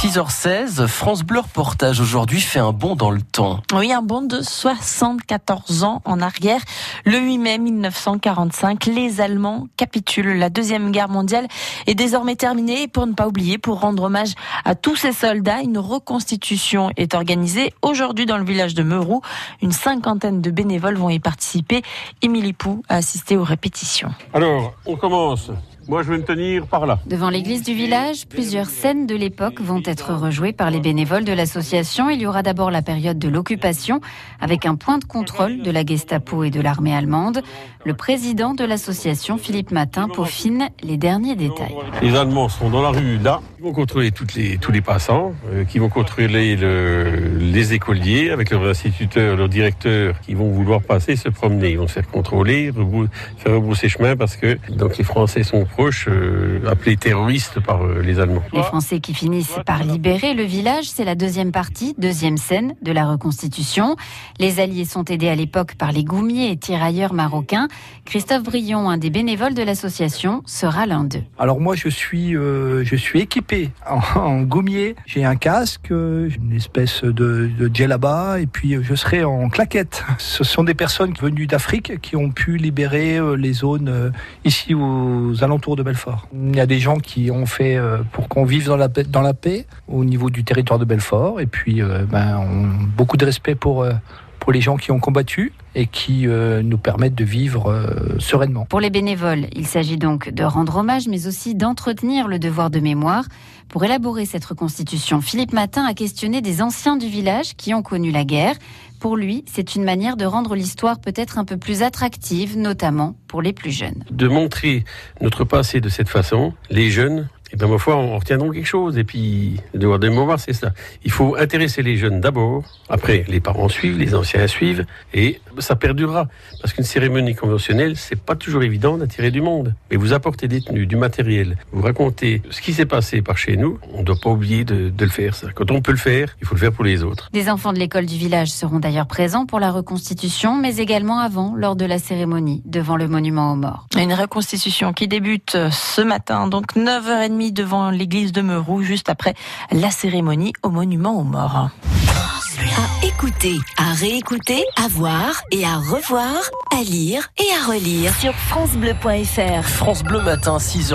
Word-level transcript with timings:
6h16, 0.00 0.86
France 0.86 1.24
Bleu 1.24 1.40
Reportage 1.40 2.00
aujourd'hui 2.00 2.40
fait 2.40 2.58
un 2.58 2.72
bond 2.72 2.96
dans 2.96 3.10
le 3.10 3.20
temps. 3.20 3.60
Oui, 3.74 3.92
un 3.92 4.00
bond 4.00 4.22
de 4.22 4.40
74 4.40 5.84
ans 5.84 6.00
en 6.06 6.22
arrière. 6.22 6.62
Le 7.04 7.18
8 7.18 7.36
mai 7.36 7.58
1945, 7.58 8.86
les 8.86 9.20
Allemands 9.20 9.66
capitulent. 9.76 10.38
La 10.38 10.48
Deuxième 10.48 10.90
Guerre 10.90 11.10
mondiale 11.10 11.48
est 11.86 11.94
désormais 11.94 12.34
terminée. 12.34 12.84
Et 12.84 12.88
pour 12.88 13.06
ne 13.06 13.12
pas 13.12 13.28
oublier, 13.28 13.58
pour 13.58 13.80
rendre 13.80 14.04
hommage 14.04 14.32
à 14.64 14.74
tous 14.74 14.96
ces 14.96 15.12
soldats, 15.12 15.60
une 15.60 15.76
reconstitution 15.76 16.90
est 16.96 17.12
organisée 17.12 17.74
aujourd'hui 17.82 18.24
dans 18.24 18.38
le 18.38 18.44
village 18.44 18.72
de 18.72 18.82
Meroux. 18.82 19.20
Une 19.60 19.72
cinquantaine 19.72 20.40
de 20.40 20.50
bénévoles 20.50 20.96
vont 20.96 21.10
y 21.10 21.20
participer. 21.20 21.82
Émilie 22.22 22.54
Pou 22.54 22.82
a 22.88 22.96
assisté 22.96 23.36
aux 23.36 23.44
répétitions. 23.44 24.08
Alors, 24.32 24.72
on 24.86 24.96
commence. 24.96 25.50
Moi, 25.90 26.04
je 26.04 26.12
vais 26.12 26.18
me 26.18 26.22
tenir 26.22 26.68
par 26.68 26.86
là. 26.86 27.00
Devant 27.06 27.30
l'église 27.30 27.64
du 27.64 27.74
village, 27.74 28.28
plusieurs 28.28 28.66
scènes 28.66 29.08
de 29.08 29.16
l'époque 29.16 29.60
vont 29.60 29.82
être 29.84 30.14
rejouées 30.14 30.52
par 30.52 30.70
les 30.70 30.78
bénévoles 30.78 31.24
de 31.24 31.32
l'association. 31.32 32.08
Il 32.08 32.20
y 32.22 32.26
aura 32.28 32.44
d'abord 32.44 32.70
la 32.70 32.80
période 32.80 33.18
de 33.18 33.28
l'occupation, 33.28 34.00
avec 34.40 34.66
un 34.66 34.76
point 34.76 34.98
de 34.98 35.04
contrôle 35.04 35.62
de 35.62 35.70
la 35.72 35.84
Gestapo 35.84 36.44
et 36.44 36.50
de 36.50 36.60
l'armée 36.60 36.94
allemande. 36.94 37.42
Le 37.84 37.94
président 37.94 38.54
de 38.54 38.62
l'association, 38.62 39.36
Philippe 39.36 39.72
Matin, 39.72 40.06
peaufine 40.08 40.68
les 40.84 40.96
derniers 40.96 41.34
détails. 41.34 41.74
Les 42.02 42.14
Allemands 42.14 42.48
sont 42.48 42.70
dans 42.70 42.82
la 42.82 42.90
rue 42.90 43.18
là. 43.18 43.40
Ils 43.58 43.64
vont 43.64 43.72
contrôler 43.72 44.12
toutes 44.12 44.34
les, 44.34 44.58
tous 44.58 44.70
les 44.70 44.80
passants, 44.82 45.32
euh, 45.52 45.64
qui 45.64 45.78
vont 45.80 45.88
contrôler 45.88 46.54
le, 46.56 47.36
les 47.40 47.72
écoliers 47.72 48.30
avec 48.30 48.50
leurs 48.50 48.64
instituteurs, 48.64 49.36
leurs 49.36 49.48
directeurs, 49.48 50.20
qui 50.20 50.34
vont 50.34 50.50
vouloir 50.50 50.82
passer, 50.82 51.16
se 51.16 51.28
promener. 51.30 51.70
Ils 51.72 51.78
vont 51.78 51.88
se 51.88 51.94
faire 51.94 52.06
contrôler, 52.08 52.70
rebrou- 52.70 53.08
faire 53.38 53.54
rebrousser 53.54 53.88
chemin 53.88 54.14
parce 54.14 54.36
que 54.36 54.56
donc 54.70 54.96
les 54.96 55.04
Français 55.04 55.42
sont 55.42 55.64
euh, 55.80 56.60
appelés 56.68 56.96
terroristes 56.96 57.60
par 57.60 57.82
euh, 57.82 58.02
les 58.02 58.20
Allemands. 58.20 58.42
Les 58.52 58.62
Français 58.62 59.00
qui 59.00 59.14
finissent 59.14 59.58
par 59.64 59.82
libérer 59.82 60.34
le 60.34 60.42
village, 60.42 60.84
c'est 60.84 61.04
la 61.04 61.14
deuxième 61.14 61.52
partie, 61.52 61.94
deuxième 61.96 62.36
scène 62.36 62.74
de 62.82 62.92
la 62.92 63.06
reconstitution. 63.06 63.96
Les 64.38 64.60
Alliés 64.60 64.84
sont 64.84 65.04
aidés 65.04 65.28
à 65.28 65.34
l'époque 65.34 65.76
par 65.76 65.92
les 65.92 66.04
goumiers 66.04 66.50
et 66.50 66.56
tirailleurs 66.56 67.14
marocains. 67.14 67.68
Christophe 68.04 68.42
Brion, 68.42 68.90
un 68.90 68.98
des 68.98 69.10
bénévoles 69.10 69.54
de 69.54 69.62
l'association, 69.62 70.42
sera 70.44 70.84
l'un 70.84 71.04
d'eux. 71.04 71.22
Alors 71.38 71.60
moi 71.60 71.74
je 71.76 71.88
suis 71.88 72.36
euh, 72.36 72.84
je 72.84 72.96
suis 72.96 73.20
équipé 73.20 73.70
en, 73.88 74.20
en 74.20 74.42
gommier, 74.42 74.96
j'ai 75.06 75.24
un 75.24 75.36
casque, 75.36 75.90
une 75.90 76.52
espèce 76.54 77.04
de, 77.04 77.50
de 77.58 77.70
djellaba 77.72 78.40
et 78.40 78.46
puis 78.46 78.76
je 78.82 78.94
serai 78.94 79.24
en 79.24 79.48
claquette. 79.48 80.04
Ce 80.18 80.44
sont 80.44 80.64
des 80.64 80.74
personnes 80.74 81.14
venues 81.20 81.46
d'Afrique 81.46 82.00
qui 82.00 82.16
ont 82.16 82.30
pu 82.30 82.56
libérer 82.56 83.16
euh, 83.16 83.34
les 83.34 83.52
zones 83.52 83.88
euh, 83.88 84.10
ici 84.44 84.74
aux 84.74 85.42
alentours 85.42 85.59
de 85.60 85.82
Belfort. 85.82 86.28
Il 86.34 86.56
y 86.56 86.60
a 86.60 86.66
des 86.66 86.78
gens 86.78 86.98
qui 86.98 87.30
ont 87.30 87.46
fait 87.46 87.76
euh, 87.76 87.98
pour 88.12 88.28
qu'on 88.28 88.44
vive 88.44 88.66
dans 88.66 89.22
la 89.22 89.34
paix, 89.34 89.66
au 89.88 90.04
niveau 90.04 90.30
du 90.30 90.44
territoire 90.44 90.78
de 90.78 90.84
Belfort 90.84 91.40
et 91.40 91.46
puis 91.46 91.82
euh, 91.82 92.04
ben 92.10 92.44
beaucoup 92.96 93.16
de 93.16 93.24
respect 93.24 93.54
pour 93.54 93.82
euh, 93.82 93.92
pour 94.38 94.52
les 94.52 94.60
gens 94.62 94.76
qui 94.76 94.90
ont 94.90 94.98
combattu 94.98 95.52
et 95.74 95.86
qui 95.86 96.26
nous 96.26 96.78
permettent 96.78 97.14
de 97.14 97.24
vivre 97.24 97.94
sereinement. 98.18 98.64
Pour 98.64 98.80
les 98.80 98.88
bénévoles, 98.88 99.46
il 99.52 99.66
s'agit 99.66 99.98
donc 99.98 100.30
de 100.30 100.42
rendre 100.42 100.78
hommage, 100.78 101.08
mais 101.08 101.26
aussi 101.26 101.54
d'entretenir 101.54 102.26
le 102.26 102.38
devoir 102.38 102.70
de 102.70 102.80
mémoire. 102.80 103.26
Pour 103.68 103.84
élaborer 103.84 104.24
cette 104.24 104.46
reconstitution, 104.46 105.20
Philippe 105.20 105.52
Matin 105.52 105.84
a 105.84 105.92
questionné 105.92 106.40
des 106.40 106.62
anciens 106.62 106.96
du 106.96 107.06
village 107.06 107.54
qui 107.54 107.74
ont 107.74 107.82
connu 107.82 108.10
la 108.10 108.24
guerre. 108.24 108.56
Pour 109.00 109.16
lui, 109.16 109.46
c'est 109.46 109.76
une 109.76 109.82
manière 109.82 110.18
de 110.18 110.26
rendre 110.26 110.54
l'histoire 110.54 111.00
peut-être 111.00 111.38
un 111.38 111.46
peu 111.46 111.56
plus 111.56 111.82
attractive, 111.82 112.58
notamment 112.58 113.16
pour 113.28 113.40
les 113.40 113.54
plus 113.54 113.70
jeunes. 113.70 114.04
De 114.10 114.28
montrer 114.28 114.84
notre 115.22 115.44
passé 115.44 115.80
de 115.80 115.88
cette 115.88 116.10
façon, 116.10 116.52
les 116.68 116.90
jeunes, 116.90 117.30
et 117.52 117.56
ben 117.56 117.68
ma 117.68 117.78
foi, 117.78 117.96
on 117.96 118.16
retiendront 118.18 118.50
quelque 118.50 118.66
chose. 118.66 118.96
Et 118.98 119.04
puis, 119.04 119.56
le 119.72 119.80
devoir 119.80 119.98
de 119.98 120.08
mémoire, 120.08 120.38
c'est 120.38 120.52
ça. 120.52 120.72
Il 121.04 121.10
faut 121.10 121.36
intéresser 121.36 121.82
les 121.82 121.96
jeunes 121.96 122.20
d'abord. 122.20 122.62
Après, 122.88 123.24
les 123.28 123.40
parents 123.40 123.68
suivent, 123.68 123.98
les 123.98 124.14
anciens 124.14 124.46
suivent, 124.46 124.86
et 125.14 125.40
ça 125.58 125.74
perdurera. 125.74 126.28
Parce 126.60 126.72
qu'une 126.72 126.84
cérémonie 126.84 127.34
conventionnelle, 127.34 127.96
c'est 127.96 128.20
pas 128.20 128.36
toujours 128.36 128.62
évident 128.62 128.96
d'attirer 128.98 129.30
du 129.30 129.40
monde. 129.40 129.74
Mais 129.90 129.96
vous 129.96 130.12
apportez 130.12 130.46
des 130.46 130.60
tenues, 130.60 130.86
du 130.86 130.96
matériel, 130.96 131.56
vous 131.72 131.82
racontez 131.82 132.42
ce 132.50 132.60
qui 132.60 132.72
s'est 132.72 132.86
passé 132.86 133.22
par 133.22 133.36
chez 133.36 133.56
nous. 133.56 133.78
On 133.92 134.00
ne 134.00 134.04
doit 134.04 134.16
pas 134.22 134.30
oublier 134.30 134.64
de, 134.64 134.90
de 134.90 135.04
le 135.04 135.10
faire. 135.10 135.34
Ça. 135.34 135.48
Quand 135.54 135.70
on 135.70 135.82
peut 135.82 135.92
le 135.92 135.98
faire, 135.98 136.36
il 136.40 136.46
faut 136.46 136.54
le 136.54 136.60
faire 136.60 136.72
pour 136.72 136.84
les 136.84 137.02
autres. 137.02 137.30
Des 137.32 137.48
enfants 137.48 137.72
de 137.72 137.78
l'école 137.78 138.06
du 138.06 138.16
village 138.16 138.50
seront 138.52 138.78
d'ailleurs 138.78 139.06
présents 139.06 139.46
pour 139.46 139.58
la 139.58 139.72
reconstitution, 139.72 140.56
mais 140.56 140.76
également 140.76 141.18
avant, 141.18 141.54
lors 141.56 141.76
de 141.76 141.84
la 141.84 141.98
cérémonie, 141.98 142.62
devant 142.64 142.96
le 142.96 143.08
monument 143.08 143.52
aux 143.52 143.56
morts. 143.56 143.86
Une 143.96 144.14
reconstitution 144.14 144.92
qui 144.92 145.08
débute 145.08 145.56
ce 145.70 146.00
matin, 146.00 146.46
donc 146.46 146.76
9h30 146.76 147.39
devant 147.48 147.90
l'église 147.90 148.32
de 148.32 148.42
Meroux, 148.42 148.82
juste 148.82 149.08
après 149.08 149.34
la 149.72 149.90
cérémonie 149.90 150.52
au 150.62 150.68
monument 150.68 151.18
aux 151.18 151.24
morts. 151.24 151.70
À 152.76 153.06
écouter, 153.06 153.56
à 153.78 153.92
réécouter, 153.94 154.62
à 154.76 154.86
voir 154.88 155.42
et 155.50 155.64
à 155.64 155.76
revoir, 155.76 156.36
à 156.78 156.82
lire 156.82 157.28
et 157.38 157.46
à 157.54 157.72
relire 157.72 158.14
sur 158.14 158.34
FranceBleu.fr. 158.34 159.64
France 159.66 160.02
Bleu 160.02 160.20
Matin, 160.20 160.58
6h10. 160.58 160.94